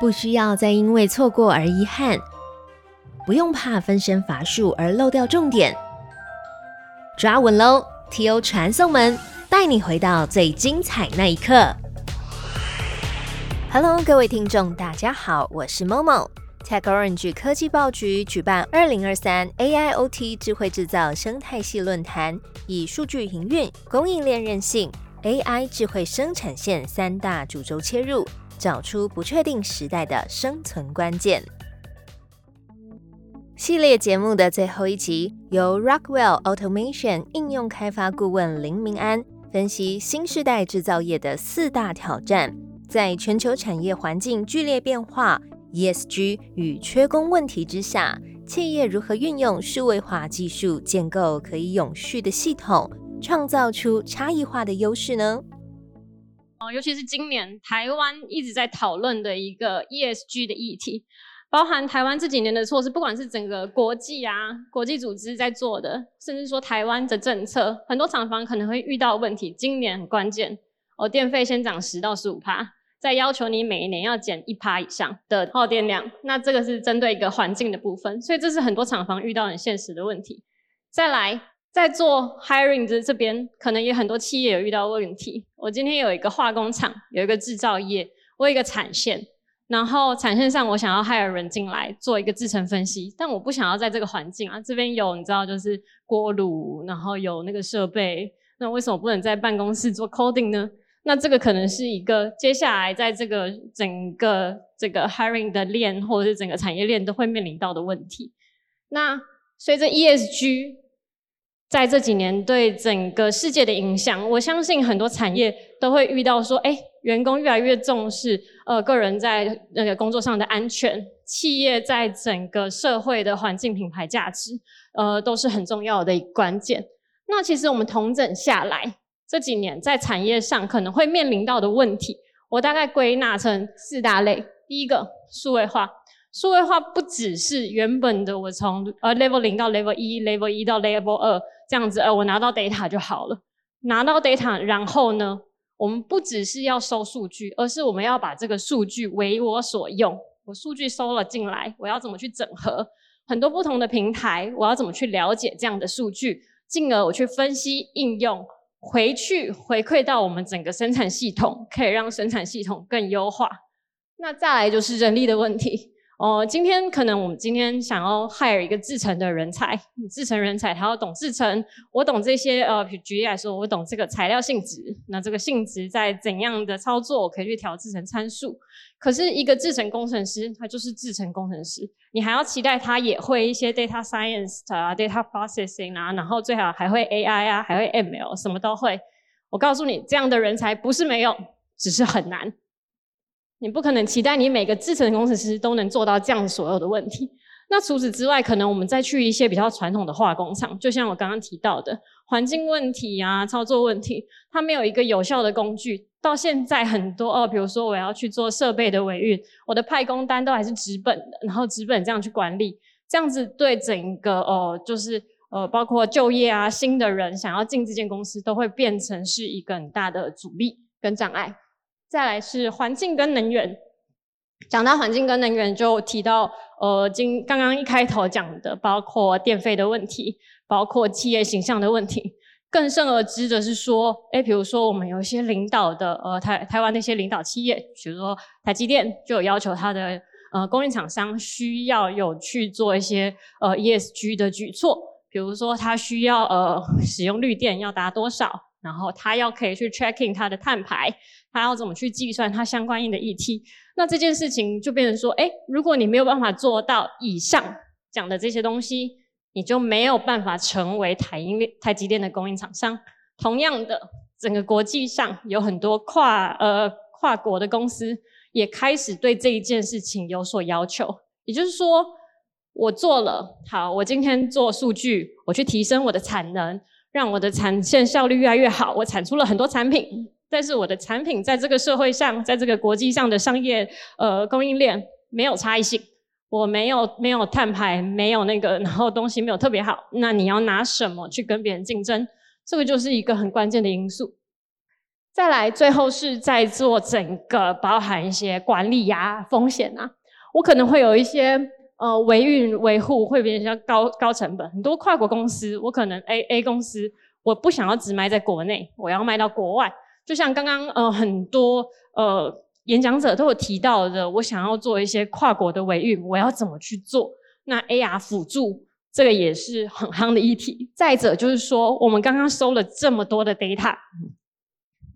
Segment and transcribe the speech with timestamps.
[0.00, 2.18] 不需要再因为错过而遗憾，
[3.24, 5.74] 不用怕分身乏术而漏掉重点。
[7.16, 8.40] 抓稳喽！T.O.
[8.40, 9.18] 传送门
[9.48, 11.74] 带你回到最精彩那一刻。
[13.72, 16.28] Hello，各位听众，大家好，我是 Momo。
[16.64, 24.90] TechOrange 科技报局举办二零二三 AIoT 智慧制造生态系论坛，以数据营运、供应链韧性、
[25.22, 28.26] AI 智慧生产线三大主轴切入。
[28.64, 31.44] 找出不确定时代的生存关键。
[33.56, 39.22] 系列节目的最后一集，由 Rockwell Automation 应用开发顾问林明安
[39.52, 42.56] 分析新时代制造业的四大挑战，
[42.88, 45.38] 在全球产业环境剧烈变化、
[45.74, 55.38] ESG 与缺工问题之下，企业如何运用数位化技术建构可以永续的系统，创造出差异化的优势呢？
[56.72, 61.04] 尤其是今年台湾一直在讨论的一个 ESG 的议题，
[61.50, 69.54] 包含台湾这几年的措施，不管是整个国际啊、国际组织在做的，甚至说台湾的政策，很多厂房可能会遇到问题。
[69.56, 70.58] 今年很关键
[70.96, 76.10] 哦，电费先涨十到十五趴，再要求你每一年要减一趴以上的耗电量。
[76.24, 80.42] 那这个是针对一个环境的部分，所以这是很多厂房遇到很现实的问题。
[80.90, 81.40] 再来。
[81.74, 85.44] 在做 hiring 这这边，可能也很多企业有遇到问题。
[85.56, 89.26] 我今天有一个化工厂，有一个制造业，我有一个产线，
[89.66, 100.70] 然后产线上我想要 hire 人进来做一个制程分析，但我不想要在这个环境啊，这边有你知道就是锅炉，然后有那个设备，那为什么不能在办公室做 coding 呢？
[101.02, 108.32] 那这个可能是一个接下来在这个整个这个 hiring 的链，或者是整个产业链都会面临到的问题。
[108.90, 109.20] 那
[109.58, 110.83] 随着 ESG。
[111.74, 124.52] 在这几年对整个世界的影响，我相信很多产业都会遇到说，哎，员工越来越重视，呃，个人在那个工作上的安全，企业在整个社会的环境品牌价值，
[124.96, 126.86] 呃，都是很重要的一关键。
[127.26, 128.94] 那其实我们统整下来，
[129.28, 132.16] 这几年在产业上可能会面临到的问题，
[132.50, 134.44] 我大概归纳成四大类。
[134.68, 135.90] 第一个，数位化。
[136.32, 143.40] 数位化不只是原本的我从呃 level 零到 level 一，level 一到 level 二这样子，呃，我拿到 data 就好了。
[143.80, 145.40] 拿到 data，然后呢，
[145.76, 150.18] 我们不只是要收数据，而是我们要把这个数据为我所用。
[150.46, 152.86] 我数据收了进来，我要怎么去整合
[153.26, 154.52] 很多不同的平台？
[154.56, 158.46] 我要怎么去了解这样的数据，进而我去分析应用，
[158.78, 163.50] 回去回馈到我们整个生产系统，可以让生产系统更优化。
[164.16, 165.93] 那再来就是人力的问题。
[166.24, 169.78] 哦，今天可能我们今天想要 hire 一个制程的人才，
[170.10, 171.62] 制程人才他要懂制程，
[171.92, 178.58] 我懂这些呃，举例来说，我懂这个材料性质，那这个性质在怎样的操作，我可以去调制成参数。
[178.98, 188.98] 可是一个制程工程师，他就是制程工程师，你还要期待他也会一些 data science 啊，data processing 啊，然后最好还会 AI 啊，还会 ML，什么都会。
[189.50, 191.36] 我告诉你，这样的人才不是没有，
[191.76, 192.54] 只是很难。
[193.58, 197.30] 你不可能期待你每个制程工程师都能做到这样所有的问题。
[197.70, 206.06] 那除此之外，可能我们再去一些比较传统的化工厂，就像我刚刚提到的环境问题啊、操作问题，它没有一个有效的工具。
[206.20, 212.78] 到现在很多哦，比如说我要去做设备的维运，我的派工单都还是纸本的，然后纸本这样去管理，
[213.08, 221.54] 这样子对整个哦，就是呃，包括就业啊，新的人想要进这间公司，都会变成是一个很大的阻力跟障碍。
[222.14, 223.76] 再来是环境跟能源，
[224.70, 226.48] 讲到环境跟能源，就提到
[226.80, 230.38] 呃，今刚刚一开头讲的，包括电费的问题，
[230.68, 232.34] 包括企业形象的问题，
[232.70, 240.22] 更甚而知的是说，哎，比如说我们有一些领导的呃台台湾那些领导企业，比如说台积电，就有要求它的
[240.52, 244.96] 呃供应厂商需要有去做一些呃 ESG 的举措，
[245.28, 248.63] 比如说它需要呃使用绿电要达多少。
[248.84, 251.08] 然后他要可以去 tracking 他的碳排，
[251.50, 253.62] 他要怎么去计算他相关应的 ET？
[253.96, 257.64] 那这件事情就变成说，哎，如果你没有办法做到以上
[258.12, 259.12] 讲的这些东西，
[259.54, 262.98] 你就没有办法成为台英台积电的供应厂商。
[263.38, 263.98] 同样的，
[264.38, 268.14] 整个国际上有很多跨呃跨国的公司
[268.52, 271.08] 也开始对这一件事情有所要求。
[271.46, 272.04] 也就是说，
[272.74, 276.78] 我做了好，我今天做数据，我去提升我的产能。
[277.14, 283.88] 让我的产线效率越来越好，我产出了很多产品，但是我的产品在这个社会上，在这个国际上的商业
[284.18, 285.00] 呃供应链
[285.30, 286.02] 没有差异性，
[286.48, 292.26] 我没有没有碳排，没有那个，然后东西没有特别好，那你要拿什么去跟别人竞争？
[292.66, 294.34] 这个就是一个很关键的因素。
[295.32, 300.10] 再来，最后是在做整个包含一些管理呀、风险啊，
[300.52, 304.68] 我可能会有一些呃维运维护会比较高高成本。
[304.70, 307.10] 很多跨国公司，我可能 A A 公司，
[307.42, 309.92] 我不想要只卖在国内，我要卖到国外。
[310.26, 317.30] 就像刚刚呃很多呃演讲者都有提到的，我想要做一些跨国的维运，我要怎么去做？
[317.64, 320.90] 那 AR 辅助这个也是很夯的议题。
[320.94, 323.94] 再者就是说，我们刚刚收了这么多的 data。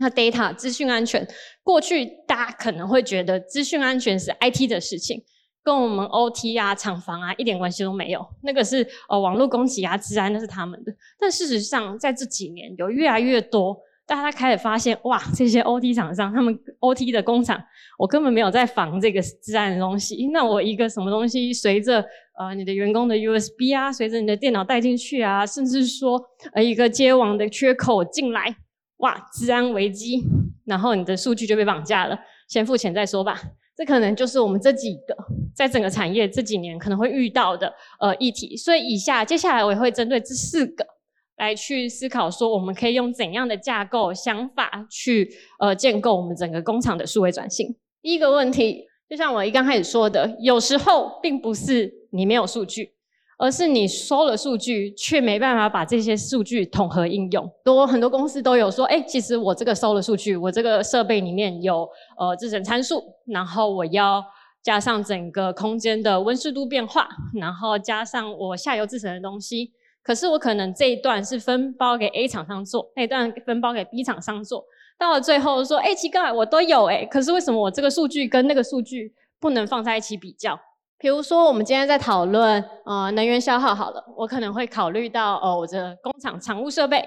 [0.01, 1.27] 那 data 资讯安全，
[1.63, 5.25] 过去大家可能会觉得资讯安全是 IT 的事情，
[5.69, 8.27] 跟我们 OT 啊、厂房啊一点关系都没有。
[8.43, 10.95] 那个是呃网络攻击啊、治安那是他们的。
[11.21, 17.63] 但事实上，在这几年有越来越多大家开始发现，哇，这些 OT 厂商他们 OT 的工厂，
[17.99, 20.29] 我根本没有在防这个治安的东西。
[20.33, 22.03] 那我一个什么东西随着
[22.39, 26.19] 呃你的员工的 USB 啊，随着你的电脑带进去啊，甚至说
[26.55, 28.57] 呃一个接网的缺口进来。
[28.97, 30.25] 哇，治安危机，
[30.65, 32.19] 然后你的数据就被绑架了，
[32.49, 33.39] 先付钱再说吧。
[33.79, 35.17] 这可能就是我们这几个
[35.55, 38.57] 在整个产业这几年可能会遇到的呃议题。
[38.57, 40.85] 所以以下接下来我也会针对这四个
[41.37, 45.31] 来去思考，说我们可以用怎样的架构想法去
[45.61, 47.73] 呃建构我们整个工厂的数位转型。
[48.03, 52.98] 第一个问题，就像我一刚开始说的，有时候并不是你没有数据。
[53.39, 57.49] 而是你收了数据，却没办法把这些数据统合应用。
[57.65, 61.89] 多很多公司都有说，哎，其实我这个收了数据，我这个设备里面有
[62.19, 64.23] 呃制程参数，然后我要
[64.63, 69.73] 加上整个空间的温湿度变化，然后加上我下游制成的东西。
[70.03, 74.65] 可是我可能这一段是分包给 A 厂商做，那一段分包给 B 厂商做。
[74.99, 80.59] 到了最后说，哎，奇怪，我都有哎，可是为什么我这个数据跟那个数据不能放在一起比较？
[81.01, 87.05] 比如说，我们今天在讨论呃能源消耗，好了，我可能会考虑到哦，我的工厂常务设备，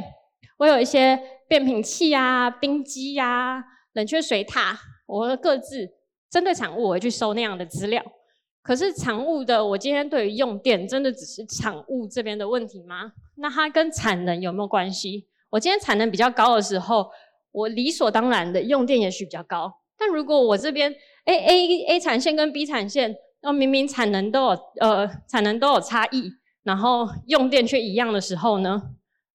[0.58, 3.62] 我有一些变频器啊、冰机呀、
[3.94, 5.90] 冷却水塔，我各自
[6.30, 8.02] 针对产物，我去收那样的资料。
[8.64, 13.12] 可是产物的，我今天对于用电，真的只是产物这边的问题吗？
[13.36, 15.28] 那它跟产能有没有关系？
[15.50, 17.10] 我今天产能比较高的时候，
[17.52, 19.80] 我理所当然的用电也许比较高。
[19.98, 20.96] 但如果我这边
[21.26, 26.32] A A A 产线跟 B 产线，那明明产能都有呃产能都有差异，
[26.64, 28.82] 然后用电却一样的时候呢，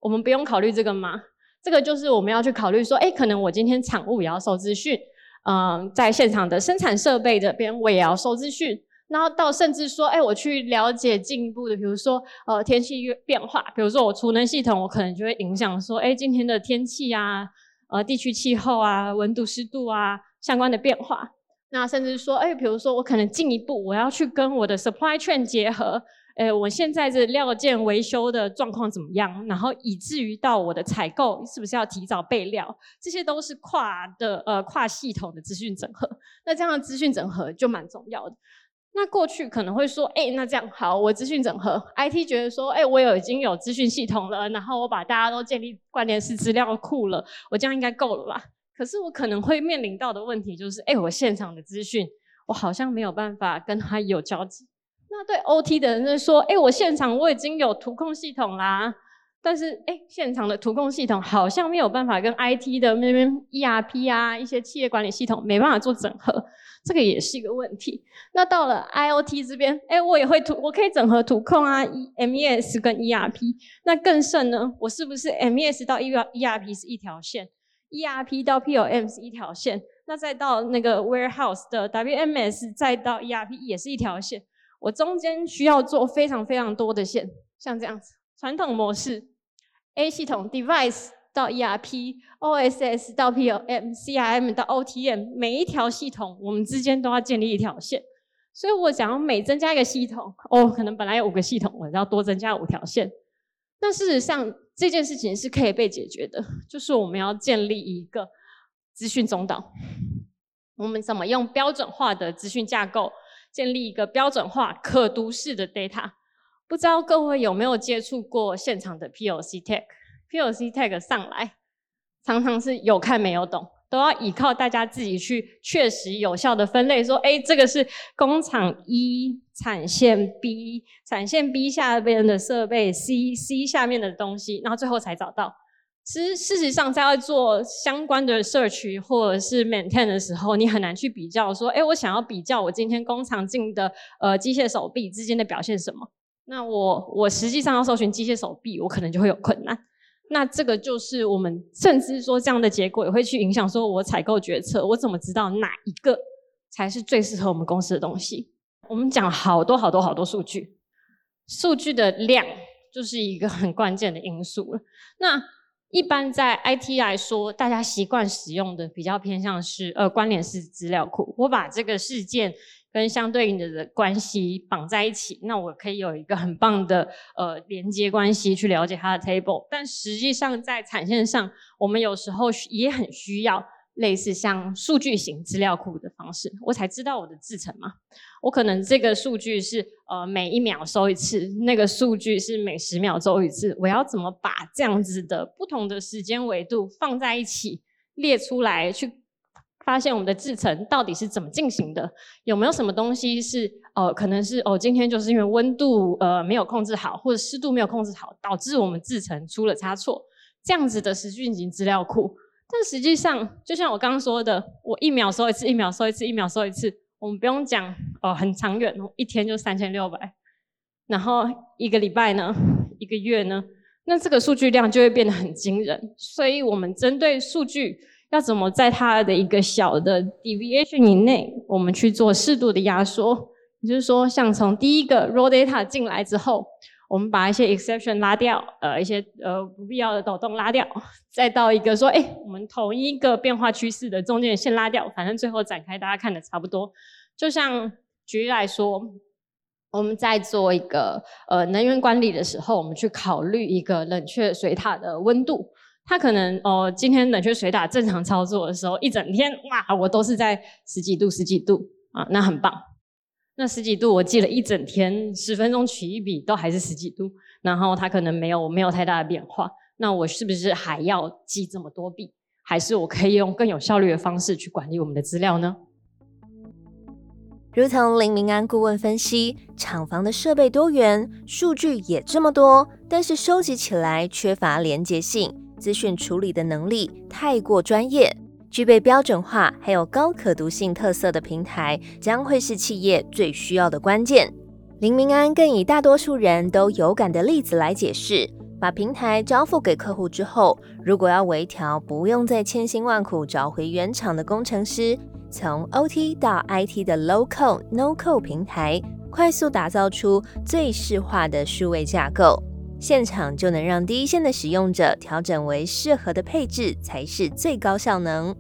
[0.01, 1.21] 我们不用考虑这个吗？
[1.63, 4.97] 这个就是我们要去考虑说，哎，可能我今天产物也要收资讯，
[5.49, 17.49] 嗯，在现场的生产设备这边我也要收资讯，然后到甚至说，哎，我去了解进一步的，比如说呃天气变化，比如说我储能系统，我可能就会影响说，哎，今天的天气啊，
[17.89, 21.33] 呃地区气候啊，温度湿度啊相关的变化。
[21.71, 26.01] 那甚至说，哎，比如说我可能进一步，我要去跟我的 supply chain 结合，
[26.37, 29.45] 哎，我现在这料件维修的状况怎么样？
[29.47, 32.79] 然后以至于到我的采购是不是要提早备料？
[33.03, 36.09] 这些都是跨的呃跨系统的资讯整合。
[36.45, 38.37] 那这样的资讯整合就蛮重要的。
[38.95, 48.43] 那过去可能会说，哎，那这样好，我资讯整合，IT 觉得说，哎，我有已经有资讯系统了，然后我把大家都建立关联式资料库了，我这样应该够了吧？
[48.77, 52.07] 可是我可能会面临到的问题就是，哎，我现场的资讯，
[52.47, 54.67] 我好像没有办法跟他有交集。
[55.09, 58.95] 那对 OT 的人在说，哎，我现场我已经有图控系统啦，
[59.41, 66.45] 但是，哎，现场的图控系统好像没有办法跟 IT 的那边 ERP 啊，一些企业管理系统没办法做整合，
[66.85, 68.05] 这个也是一个问题。
[68.35, 73.55] 那到了 IOT 这边，哎，我也会图，我可以整合图控啊，MES 跟 ERP。
[73.85, 77.49] 那更甚呢，我是不是 MES 到 ERP 是一条线
[77.91, 84.43] ？ERP 到 POM 是一条线，那再到那个 warehouse 的 WMS，再到 ERP 也是一条线。
[84.81, 88.15] 我中间需要做非常非常多的线，像这样子。
[88.39, 89.29] 传统模式
[89.95, 98.03] ，A 系统 device 到 ERP，OSS 到 POM，CRM 到 OTM，每一条系统我们之间都要建立一条线。
[98.53, 103.11] 所以我想要每增加一个系统，哦，可能本来有五个系统，我要多增加五条线。
[103.79, 108.29] 但事实上，这件事情是可以被解决的， 就是我们要建立一个
[108.93, 109.73] 资讯中岛。
[110.77, 113.13] 我们怎么用标准化的资讯架构
[113.51, 116.13] 建立一个标准化可读式的 data？
[116.69, 121.57] 不知道各位有没有接触过现场的 POC tag？POC tag 上来，
[122.25, 123.71] 常常是有看没有懂。
[123.97, 135.55] 都要依靠大家自己去确实有效的分类，说，哎，这个是工厂一产线 B，产线 B 下边的设备 C，C 下面的东西，然后最后才找到。
[136.05, 146.07] 其实事实上，在要做相关的 search 或者是 maintain 的时候，你很难去比较说，哎，我想要比较我今天工厂进的呃机械手臂之间的表现什么？
[146.45, 149.77] 那我我实际上要搜寻机械手臂，我可能就会有困难。
[150.31, 156.19] 那这个就是我们甚至说这样的结果也会去影响说我采购决策，我怎么知道哪一个
[156.71, 158.51] 才是最适合我们公司的东西？
[158.89, 160.77] 我们讲好多好多好多数据，
[161.47, 162.45] 数据的量
[162.93, 164.81] 就是一个很关键的因素了。
[165.19, 165.43] 那
[165.91, 172.55] 一般在 IT 来说，大家习惯使用的比较偏向是呃关联式资料库，我把这个事件。
[172.97, 179.67] 跟相对应的的关系绑在一起，那我可以有一个很棒的呃连接关系去了解它的 table。
[179.71, 183.63] 但实际上在产线上，我们有时候也很需要
[183.97, 187.93] 类似像数据型资料库的方式，我才知道我的制程嘛。
[188.41, 197.83] 我可能这个数据是呃每一秒收一次，那个数据是每十秒收一次，我要怎么把这样子的不同的时间维度放在一起
[198.15, 199.13] 列出来去？
[199.87, 202.11] 发现我们的制程到底是怎么进行的？
[202.43, 210.21] 有没有什么东西是呃，可能是哦，今天就是因为温度呃没有控制好，或者湿度没有控制好，导致我们制程出了差错。
[210.65, 212.37] 这样子的时序型资料库，
[212.69, 220.35] 但实际上就像我刚刚说的，我一秒收一次，一秒收一次，一秒收一次，我们不用讲哦，很长远，一天就三千六百，
[221.07, 221.45] 然后
[221.79, 222.53] 一个礼拜呢，
[222.99, 223.63] 一个月呢，
[224.07, 226.13] 那这个数据量就会变得很惊人。
[226.17, 228.01] 所以我们针对数据。
[228.31, 233.49] 要怎么在它的一个小的 deviation 以内，我们去做适度的压缩？
[233.81, 236.67] 也就是说，像从第一个 raw data 进来之后，
[237.09, 240.85] 我们把一些 exception 拉掉，呃，一些呃不必要的抖动拉掉，
[241.31, 246.91] 再到一个说，哎，我们同一个变化趋势的中间线拉掉，反正最后展开大家看的差不多。
[247.37, 247.93] 就像
[248.27, 249.09] 举例来说，
[249.93, 255.71] 我们在做一个呃能源管理的时候，我们去考虑一个冷却水塔的温度。
[256.07, 261.83] 他可能哦，今天冷却水打正常操作的时候，一整天哇，我都是在十几度、十几度
[262.13, 262.73] 啊，那很棒。
[263.57, 269.69] 那十几度我记了一整天，十分钟取一笔都还是十几度，然后它可能没有没有太大的变化。
[269.97, 272.33] 那我是不是还要记这么多笔？
[272.63, 275.77] 还是我可以用更有效率的方式去管理我们的资料呢？
[277.73, 285.66] 如同林明安顾问分析，厂房的设备多元，数据也这么多，但是收集起来缺乏连接性。
[285.79, 288.35] 资讯处理的能力太过专业，
[288.71, 294.53] 具备标准化还有高可读性特色的平台，将会是企业最需要的关键。
[295.01, 298.49] 林明安更以大多数人都有感的例子来解释：
[298.81, 305.19] 把平台交付给客户之后，如果要微调，不用再千辛万苦找回原厂的工程师，
[305.51, 312.63] 从 OT 到 IT 的 Local No Code 平台，快速打造出最适化的数位架构。
[312.99, 318.57] 现场就能让第一线的使用者调整为适合的配置，才是最高效能。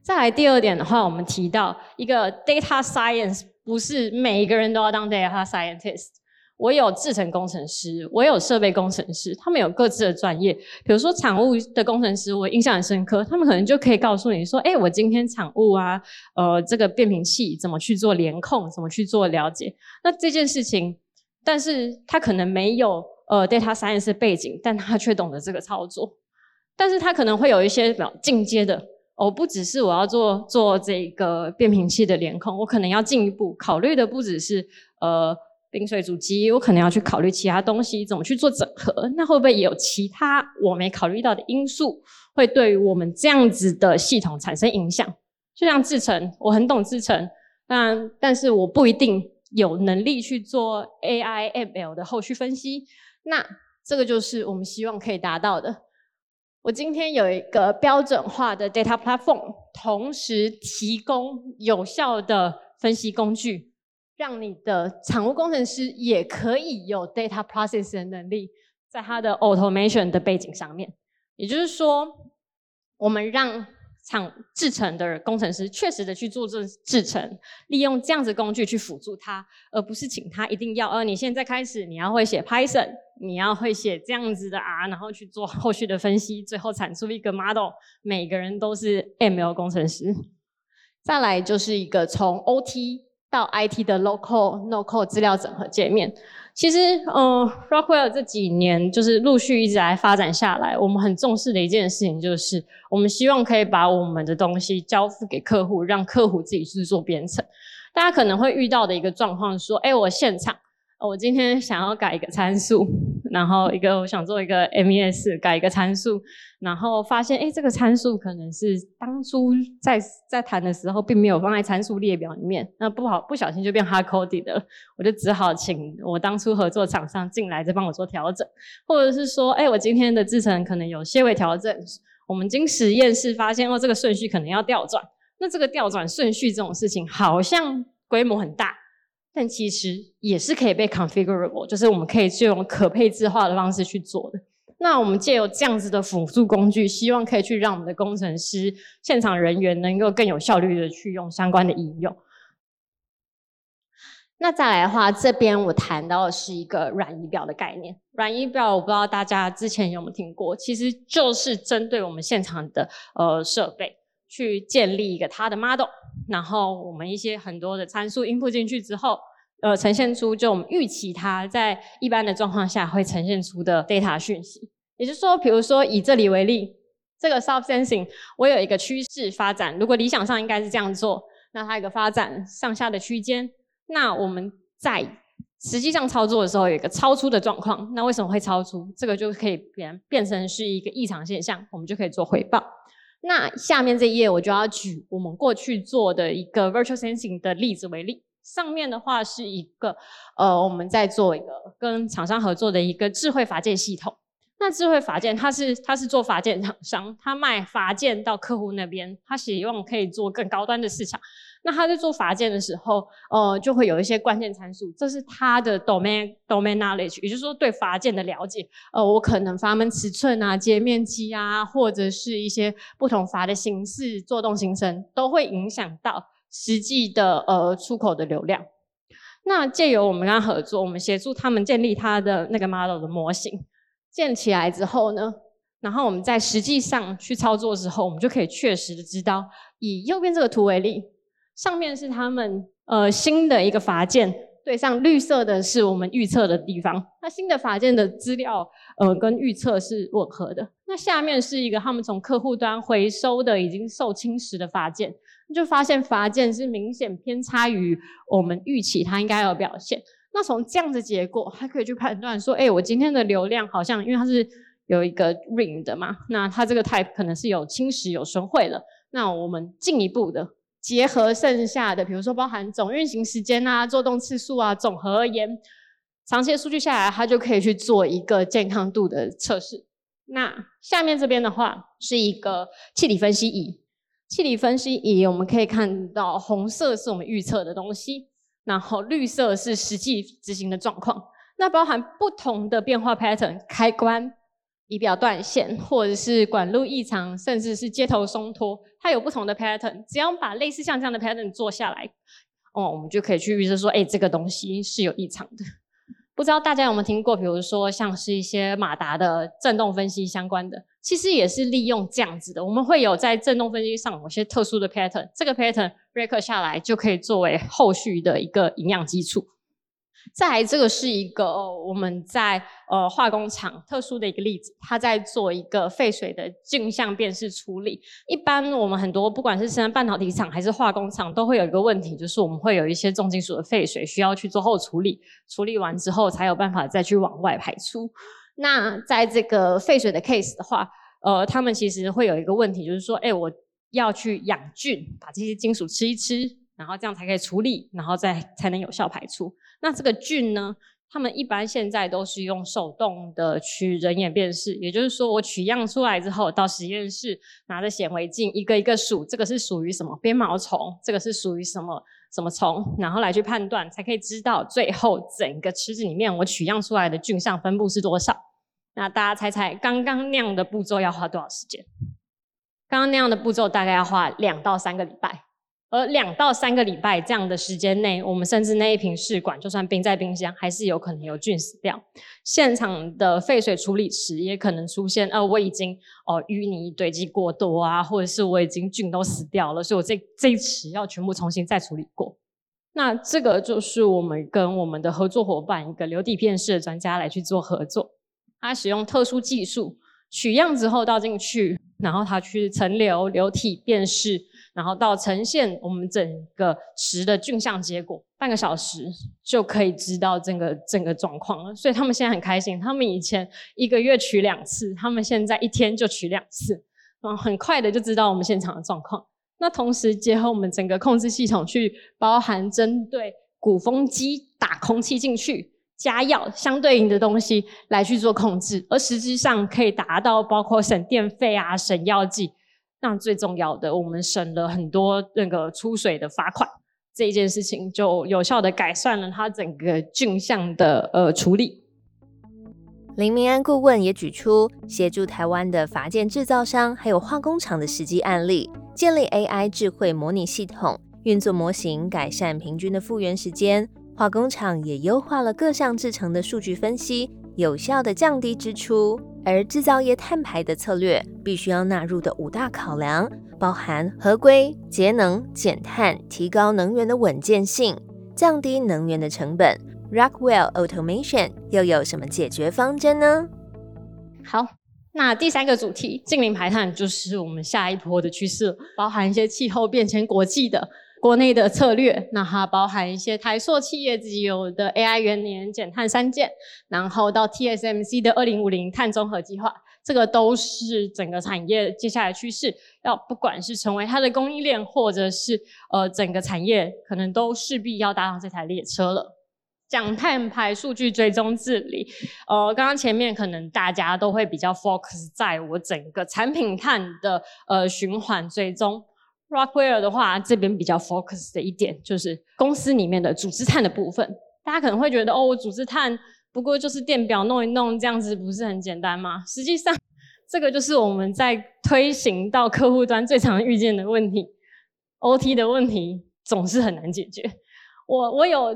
[0.00, 6.06] 再来第二点的话，我们提到一个 data science，不是每一个人都要当 data scientist。
[6.56, 10.52] 我有制程工程师，我有设备工程师，他们有各自的专业。
[10.84, 16.00] 比如说产物的工程师，我印象很深刻，他们可能就可以告诉你说：“哎，我今天产物啊，
[16.36, 20.96] 呃，这个变频器怎么去做联控，怎么去做了解。”那这件事情。
[21.44, 26.16] 但是他可能没有呃 data science 背景，但他却懂得这个操作。
[26.76, 28.82] 但是他可能会有一些比较进阶的
[29.16, 34.66] 哦，不只是我要做做这个变频器的联控，我可能要进一步考虑的不只是
[35.00, 35.36] 呃
[35.70, 39.10] 冰水主机，我可能要去考虑其他东西怎么去做整合。
[39.16, 42.02] 那会不会也有其他我没考虑到的因素，
[42.34, 45.06] 会对于我们这样子的系统产生影响？
[45.54, 47.28] 就像制程，我很懂制程，
[47.66, 49.22] 但但是我不一定。
[49.50, 52.86] 有能力去做 AI ML 的后续分析，
[53.24, 53.44] 那
[53.84, 55.84] 这个就是我们希望可以达到的。
[56.62, 63.72] 我今天有一个标准化的 data platform，同时提供有效的分析工具，
[64.16, 68.50] 让你的产务工程师也可以有 data process 的能力，
[68.88, 70.92] 在它的 automation 的背景上面。
[71.36, 72.30] 也就是说，
[72.98, 73.66] 我们让
[74.10, 77.38] 厂制成的工程师确实的去做这制成，
[77.68, 82.90] 利用这样子工具去辅助他，而不是请他一定要，呃，你现在开始你要会写 Python，
[83.20, 87.70] 你要会写这样子的 R，，然后去做后续的分析，最后产出一个 model。
[88.02, 90.12] 每个人都是 ML 工程师。
[91.04, 96.12] 再来就是一个从 OT 到 IT 的 Local No-Code 资料整合界面。
[96.52, 96.78] 其实，
[97.14, 100.76] 嗯，Rockwell 这几年就是陆续一直来发展下来。
[100.76, 107.44] 我们很重视的一件事情就是，我们希望可以把我们的东西交付给客户，让客户自己去做编程。
[107.94, 110.54] 大家可能会遇到的一个状况是说，哎，我现场，
[110.98, 112.86] 我今天想要改一个参数，
[113.30, 116.20] 然后一个我想做一个 MES 改一个参数，
[116.58, 124.60] 然后发现哎，这个参数可能是当初在在谈的时候并没有放在参数列表里面，那不好不小心就变 hard coded 了，
[124.98, 128.46] 我就只好请我当初合作厂商进来再帮我做调整，
[128.84, 131.72] 或者是说，哎，我今天的制程可能有些微调整，
[132.26, 135.00] 我们经实验室发现哦，这个顺序可能要调转，
[135.38, 138.79] 那这个调转顺序这种事情好像规模很大。
[139.32, 144.40] 但其实也是可以被 configurable，就是我们可以就用可配置化的方式去做的。
[144.78, 152.16] 那我们借由这样子的辅助工具，希望可以去让我们的工程师、现场人员能够更有效率的去用相关的应用。
[154.38, 157.94] 那再来的话，这边我谈到的是一个软仪表的概念。
[158.12, 165.84] 软仪表我不知道大家之前有没有听过，其实就是针对我们现场的呃设备去建立一个它的 model。
[166.30, 169.18] 然后我们一些很多的参数 input 进去之后，
[169.62, 174.70] 呃，呈现出就我们预期它在一般的状况下会呈现出的 data 讯息。
[174.96, 176.76] 也就是说，比如说以这里为例，
[177.18, 178.08] 这个 soft sensing
[178.38, 181.22] 我有一个趋势发展，如果理想上应该是这样做，
[181.52, 183.50] 那它一个发展上下的区间，
[183.88, 185.04] 那我们在
[185.62, 188.86] 实际上操作的时候有一个超出的状况，那为什么会超出？
[188.96, 192.62] 这个就可以变变成是一个异常现象，我们就可以做回报。
[193.22, 198.22] 那下面这一页我就要举我们过去做的一个 virtual sensing 的例子为例。
[198.42, 199.94] 上面的话是一个
[200.36, 201.46] 呃，我们在做一个
[201.78, 204.16] 跟厂商合作的一个智慧法件系统。
[204.58, 211.20] 那智慧法件它是它是做法件厂商，它卖法件到客户那边，它希望可以做更高端的市场。
[211.62, 218.66] 那他在做法件的时候，呃，就会有一些关键参数，这是他的 domain domain knowledge，也就是说对法件的了解。
[218.94, 228.64] 呃，我可能阀门尺寸啊、截面积啊，或者是一些不同阀的形式、做动形成，都会影响到实际的呃出口的流量。
[229.44, 233.52] 那借由我们跟他合作，我们协助他们建立他的那个 model 的模型，
[234.10, 235.34] 建起来之后呢，
[235.80, 239.44] 然后我们在实际上去操作之后，我们就可以确实的知道，
[239.78, 241.04] 以右边这个图为例。
[241.60, 247.04] 上面是他们呃新的一个法件，对上绿色的是我们预测的地方。
[247.20, 250.66] 那新的法件的资料呃跟预测是吻合的。
[250.86, 255.14] 那下面是一个他们从客户端回收的已经受侵蚀的法件，
[255.54, 257.98] 就发现法件是明显偏差于
[258.30, 260.00] 我们预期它应该有表现。
[260.32, 264.48] 那从这样的结果，还可以去判断说，哎，我今天的流量好像因为它是
[264.86, 268.82] 有一个 ring 的嘛，那它这个 type 可能是有侵蚀有损毁了。
[269.10, 270.48] 那我们进一步的。
[270.80, 275.58] 结合剩下的，比如说包含总运行时间啊、做动次数啊，总和而言，
[276.26, 279.84] 长期的数据下来，它就可以去做一个健康度的测试。
[280.26, 283.82] 那下面这边的话是一个气体分析仪，
[284.28, 288.28] 气体分析仪我们可以看到，红色是我们预测的东西，
[288.64, 291.22] 然后绿色是实际执行的状况。
[291.58, 294.32] 那包含不同的变化 pattern 开关。
[294.90, 300.04] 仪表断线，或者是管路异常，甚至是接头松脱，它有不同的 pattern。
[300.08, 302.10] 只要把类似像这样的 pattern 做下来，
[302.74, 305.64] 哦，我们就可以去预测说，哎，这个东西是有异常的。
[306.34, 312.64] 不知道大家有没有听过，比如说像是一些马达的振动分析相关的，其实也是利用这样子的。
[312.64, 319.46] 我们会有在振动分析上某些特殊的 pattern，这个 pattern break 下来就可以作为后续的一个营养基础。
[320.32, 328.00] 再来，这个是一个我们在呃化工厂特殊的一个例子，它在做一个废水的镜像辨识处理。
[328.28, 338.10] 一般我们很多不管是生半导体厂还是化工厂，都会有一个问题，就是我们会有一些重金属的废水需要去做后处理，处理完之后才有办法再去往外排出。
[338.56, 340.88] 那在这个废水的 case 的话，
[341.22, 343.50] 呃，他们其实会有一个问题，就是说，哎，我
[343.90, 346.42] 要去养菌，把这些金属吃一吃，
[346.80, 349.54] 然后这样才可以处理，然后再才能有效排出。
[349.82, 350.74] 那这个菌呢？
[351.12, 362.00] 他们一般现在都是用手动的取人眼辨识，也就是说，我取样出来之后，到实验室拿着显微镜一个一个数，这个是属于什么鞭毛虫，这个是属于什么
[362.32, 368.34] 什么虫，然后来去判断，才可以知道最后整个池子里面我取样出来的菌相分布是多少。
[368.94, 371.84] 那大家猜猜，刚刚那样的步骤要花多少时间？
[372.88, 375.42] 刚刚那样的步骤大概要花两到三个礼拜。
[375.90, 382.00] 而两到三个礼拜这样的时间内，我们甚至那一瓶试管就算冰在冰箱，还是有可能有菌死掉。
[382.44, 392.38] 现场的废水处理池也可能出现，呃，我已经哦淤泥堆积过多啊，或者是我已经菌都死掉了，所以我这这一池要全部重新再处理过。
[392.92, 398.12] 那这个就是我们跟我们的合作伙伴一个流体辨识的专家来去做合作，
[398.60, 399.98] 他使用特殊技术
[400.30, 401.80] 取样之后倒进去。
[402.02, 404.42] 然后他去层流、流体辨识，
[404.80, 409.04] 然后到呈现我们整个池的菌相结果，半个小时
[409.44, 411.74] 就可以知道整个整个状况了。
[411.74, 416.82] 所以他们现在很开心，他们以前一个月取两次，他们现在一天就取两次，
[417.20, 419.22] 然后，很快的就知道我们现场的状况。
[419.58, 425.74] 那同时结合我们整个控制系统，去包含针对鼓风机打空气进去。
[425.98, 432.50] 加药相对应的东西来去做控制，而实际上可以达到包括省电费啊、省药剂，
[433.02, 436.68] 那最重要的，我们省了很多那个出水的罚款，
[437.14, 441.82] 这一件事情就有效的改善了它整个菌相的呃处理。
[443.16, 453.88] 林明安顾问也举出协助台湾的法件制造商还有化工厂的实际案例，建立 AI 智慧模拟系统，运作模型，改善平均的复原时间。
[454.14, 459.18] 化工厂也优化了各项制成的数据分析，有效的降低支出。
[459.44, 467.96] 而制造业碳排的策略必须要纳入的五大考量，包含合规、节能、减碳、提高能源的稳健性、
[468.36, 469.78] 降低能源的成本。
[470.12, 473.48] Rockwell Automation 又有什么解决方针呢？
[474.44, 474.66] 好，
[475.12, 480.88] 那第三个主题，近零排碳就是我们下一波的趋势，包含一些气候变迁、国际的。
[481.20, 486.50] 国内的策略，那它包含一些台塑企业自己有的 AI 元年减碳三件，
[486.88, 489.70] 然后到 TSMC 的二零五零碳综合计划，
[490.02, 492.74] 这个都是整个产业接下来趋势。
[493.04, 495.60] 要不管是成为它的供应链，或者是
[495.92, 499.36] 呃整个产业，可能都势必要搭上这台列车了。
[499.90, 502.06] 讲碳排数据追踪治理，
[502.46, 509.04] 呃，刚刚前面可能大家都会比较 focus 在我整个产品碳的呃循环追踪。
[509.50, 514.34] Rockwell 的话，这边比较 focus 的一点就是公司里面的组织碳的部分。
[514.64, 516.16] 大家可能会觉得，哦，我组织碳
[516.52, 519.42] 不过就是电表弄一弄，这样子不是很简单吗？
[519.46, 519.94] 实际上，
[520.48, 524.46] 这个就是我们在推行到客户端最常遇见的问题。
[525.18, 527.42] OT 的问题总是很难解决。
[528.06, 528.72] 我我有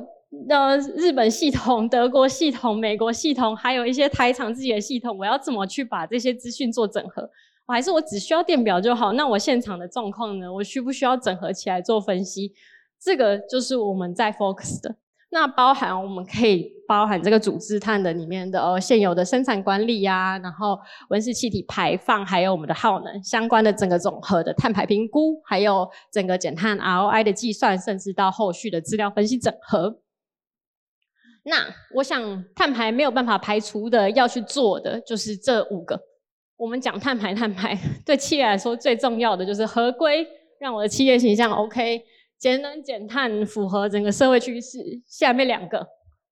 [0.49, 7.31] 的日本系统、德国系统、美国系统，还有一些台厂自己的系统，我要怎么去把这些资讯做整合？
[7.66, 10.53] 我还是我只需要电表就好，那我现场的状况呢？
[10.53, 12.53] 我需不需要整合起来做分析？
[13.00, 14.96] 这个就是我们在 focus 的。
[15.31, 30.00] 那包含我们可以包含这个组织碳的里面的呃现有的生产管理呀，然后温室气体排放，还有我们的耗能相关的整个总和的碳排评估，还有整个减碳 ROI 的计算，甚至到后续的资料分析整合。
[31.42, 36.00] 那我想碳排没有办法排除的，要去做的就是这五个。
[36.57, 40.27] 我们讲碳排，碳排 对企业来说最重要的就是合规，
[40.61, 42.01] 让我的企业形象 OK；
[42.38, 44.79] 节能减碳，符合整个社会趋势。
[45.07, 45.85] 下面两个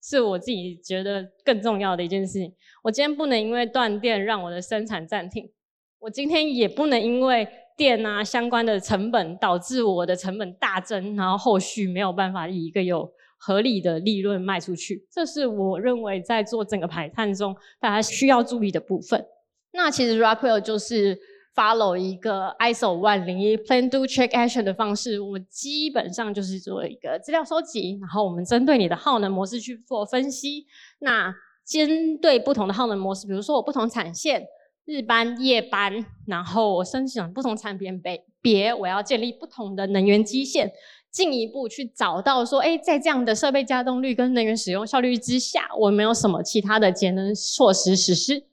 [0.02, 2.52] 是我自己觉得更重要的一件事情。
[2.84, 5.50] 我今天不能因为断电让我的生产暂停，
[5.98, 15.04] 我今天也不能因为电啊相关的成本导致我的成本大增，然后后续没有办法以一个有合理的利润卖出去。
[15.10, 19.26] 这是我认为在做整个排碳中大家需要注意的部分。
[19.72, 21.18] 那其实 Rockwell 就是
[21.54, 30.66] follow 一个 ISO 万零一 Plan Do Check Action 的方式，我们基本上就是做一个资料收集，然后我们针对你的耗能模式去做分析。
[31.00, 34.46] 那针对不同的耗能模式，比如说我不同产线，
[34.84, 40.72] 日班、夜班，然后我申请不同产品别别，我要建立不同的能源基线，
[41.10, 48.44] 进一步去找到说，哎，在这样的设备加动率跟能源使用效率之下，我没有什么其他的节能措施实施。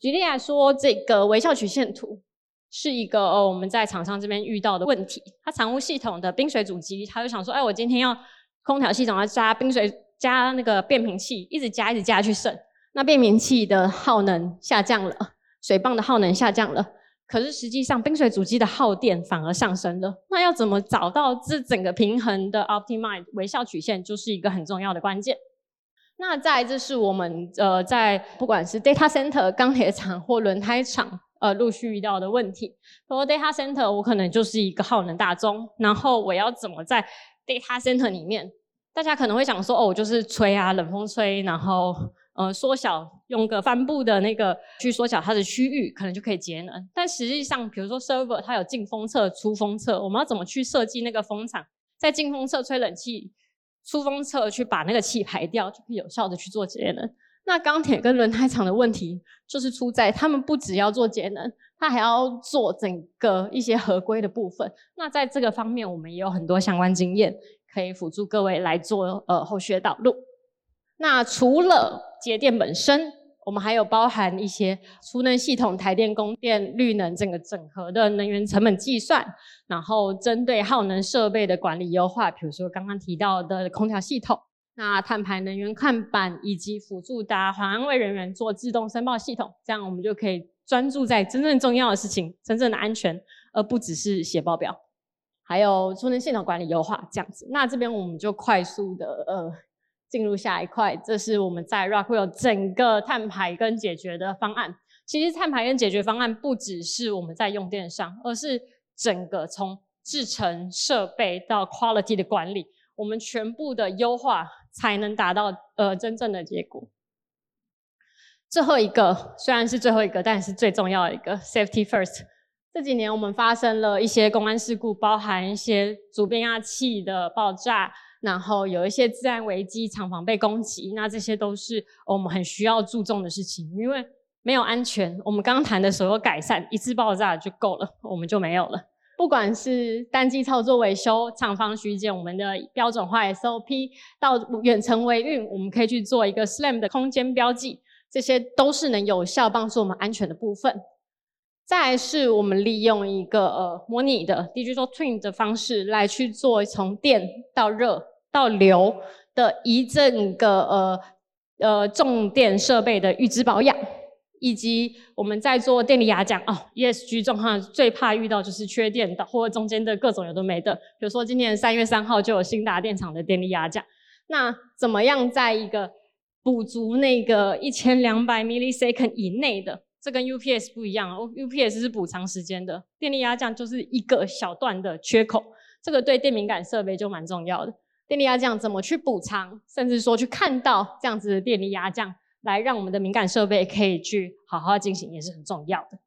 [0.00, 2.20] 举例来说，这个微笑曲线图
[2.70, 5.22] 是一个哦我们在厂商这边遇到的问题。
[5.42, 8.16] 它常务系统的冰水主机，他就想说，哎，我今天要
[8.62, 12.54] 空调系统要加冰水，加那个变频器，一直加一直加去省，
[12.92, 15.16] 那变频器的耗能下降了，
[15.62, 16.86] 水泵的耗能下降了，
[17.26, 20.14] 可是实际上冰水主机的耗电反而上升了。
[20.28, 25.36] 那要怎么找到这整个平衡的 optimize 微笑曲线，就是一个很重要的关键。
[26.26, 32.74] 那再就是我们呃在不管是 data center 钢铁厂或轮胎厂呃陆续遇到的问题。
[33.06, 37.04] 说 data center 我可能就是一个耗能大宗，然后我要怎么在
[37.46, 38.50] data center 里面？
[38.94, 41.94] 大家可能会想说哦，我就是吹啊，冷风吹，然后
[42.34, 46.88] 呃缩小用个帆布的那个去缩小它的区域，可能就可以节能。
[46.94, 51.64] 但实际上，比如说 server 它有进风侧、出风侧，我们要怎么去设计那个风场，
[51.98, 53.30] 在进风侧吹冷气？
[53.84, 57.08] 出风侧去把那个气排掉，就可以有效的去做节能。
[57.46, 64.72] 那钢铁跟轮胎厂的问题，就是出在他们不只要做节能，他还要做整个一些合规的部分。
[64.96, 67.36] 那在这个方面，我们也有很多相关经验，
[67.74, 70.16] 可以辅助各位来做呃后续的导入。
[70.96, 73.12] 那除了节电本身，
[73.46, 79.24] 我们还有包含一些储能系统、台电供电、绿能整个整合的能源成本计算，
[79.66, 84.38] 然后针对耗能设备的管理优化，比如说刚刚提到的空调系统，
[84.76, 93.20] 那碳排能源看板以及辅助达环安卫人员做自动申报系统，这样我们就可以专注在真正重要的事情、真正的安全，
[93.52, 94.74] 而不只是写报表。
[95.42, 99.52] 还有储能系统管理优化这样子，那这边我们就快速的呃。
[100.14, 104.72] 进入下一块，这是我们在 Rockwell 整个碳排跟解决的方案。
[105.04, 108.62] 其实碳排跟解决方案不只是我们在用电上，而是
[108.96, 116.88] 整个从制成设备到 quality 的管理，我们全部的优化才能达到呃真正的结果。
[118.48, 122.24] 最后一个虽然是最后一个，但是最重要的一个 safety first。
[122.72, 127.92] 这几年我们发生了一些公安事故，包含一些主变压器的爆炸。
[128.24, 134.02] 然后有一些自然危机，厂房被攻击，那这些都是我们很需要注重的事情，因为
[134.40, 138.82] 没有安全，我们刚谈的所有改善，一次爆炸就够了，我们就没有了。
[139.18, 147.78] 不管是单机操作维修、厂房巡检，我们的标准化 SOP，到远程维运，我们可以去做一个 SLAM 的空间标记，
[148.10, 150.80] 这些都是能有效帮助我们安全的部分。
[151.66, 158.13] 再来是我们利用一个呃模拟的 Digital Twin 的方式来去做从电到热。
[158.34, 158.92] 到流
[159.32, 161.00] 的一整个呃
[161.60, 163.76] 呃重电设备的预知保养，
[164.40, 173.84] 以及我们在做电力压降哦，ESG 状况最怕遇到就是缺电的或中间的各种有的没的，比如说今年三月三号就有新达电厂的电力压降，
[174.26, 175.92] 那怎么样在一个
[176.42, 185.44] 补足那个一千两百 millisecond 以内的，这跟 UPS 不一样哦，UPS 是补长时间的，电力压降就是一个小段的缺口，
[185.80, 187.72] 这个对电敏感设备就蛮重要的。
[188.06, 195.98] 电力压降怎么去补偿，甚至说去看到这样子的电力压降，来让我们的敏感设备可以去好好进行，也是很重要的。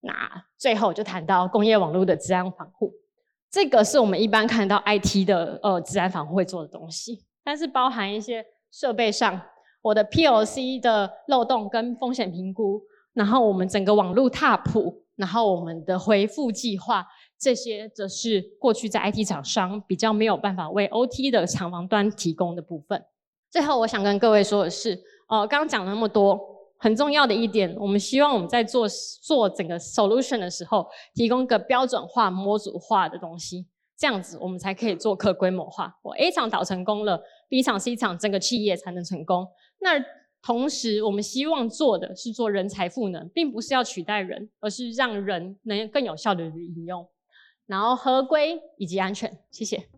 [0.00, 0.12] 那
[0.56, 2.92] 最后就谈到工业网络的治安防护，
[3.50, 9.40] 这个是我们一般看到 IT 的呃治安防护会做的东西，但是包含一些设备上
[9.82, 12.80] 我的 PLC 的漏洞跟风险评估，
[13.12, 17.06] 然后我们整个网络踏谱，然后我们的回复计划。
[17.42, 23.04] 这些则是过去在 IT 厂商比较没有办法为 OT 的厂房端提供的部分。
[23.50, 24.92] 最后，我想跟各位说的是，
[25.28, 26.38] 呃，刚刚讲了那么多，
[26.78, 28.86] 很重要的一点，我们希望我们在做
[29.20, 33.66] 做整个 solution 的时候，提供一个标准化、模组化的东西，
[33.98, 35.92] 这样子我们才可以做可规模化。
[36.02, 39.48] 我 A 厂导成功了，B 厂、C 厂整个企业才能成功。
[39.80, 40.00] 那
[40.40, 47.04] 同时，我们希望做的是做人才赋能，并不是要取代人，而是让人能更有效的运用。
[47.66, 49.88] 然后合规以及安全，谢谢。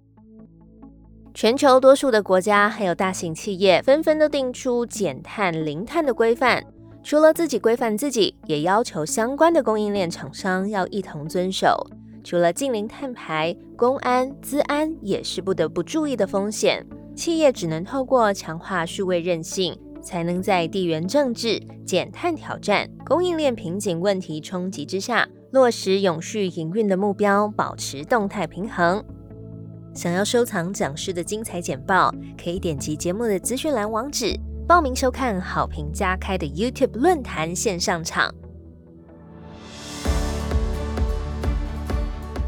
[1.33, 6.65] 全球多数的国家还有大型企业纷纷都定出减碳、零碳的规范，
[7.03, 11.85] 除了自己规范自己，也要求相关的供应链厂商要一同遵守。
[12.23, 16.87] 除了近零碳排，公安、资安也是不得不注意的风险。
[17.17, 25.29] 企业只能透过强化数位韧性，才能在地缘政治、减碳挑战、供应链瓶颈问题冲击之下。
[25.55, 29.05] 落实永续营运的目标，保持动态平衡。
[29.95, 34.37] 想要收藏讲师的精彩简报，可以点击节目的资讯栏网址，
[34.67, 38.35] 报名收看好评加开的 YouTube 论坛线上场。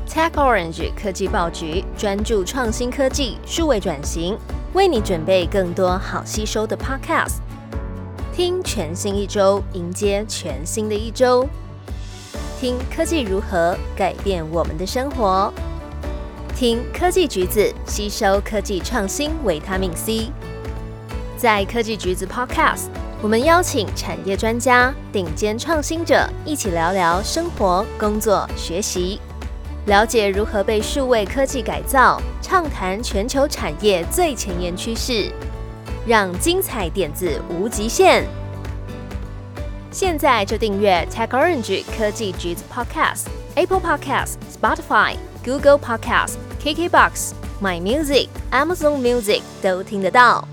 [0.08, 4.36] Tech Orange 科技报局专注创新科技、数位转型，
[4.72, 7.36] 为你准备更多好吸收的 Podcast。
[8.32, 11.48] 听全新一周，迎接全新的一周。
[12.58, 15.52] 听科技如何改变我们的生活？
[16.56, 20.30] 听科技橘子吸收科技创新维他命 C。
[21.36, 22.86] 在科技橘子 Podcast，
[23.20, 29.20] 我们邀请产业专家、顶尖创新者一起聊聊生活、工作、学习，
[29.84, 35.30] 了解如何被数位科技改造，畅谈全球产业最前沿趋势，
[36.06, 38.24] 让精彩点子无极限。
[39.98, 47.32] 现在就订阅 Tech Orange 科技橘子 Podcast、Apple Podcast、Spotify、Google Podcast、KKBox、
[47.62, 50.46] My Music、Amazon Music 都听得到。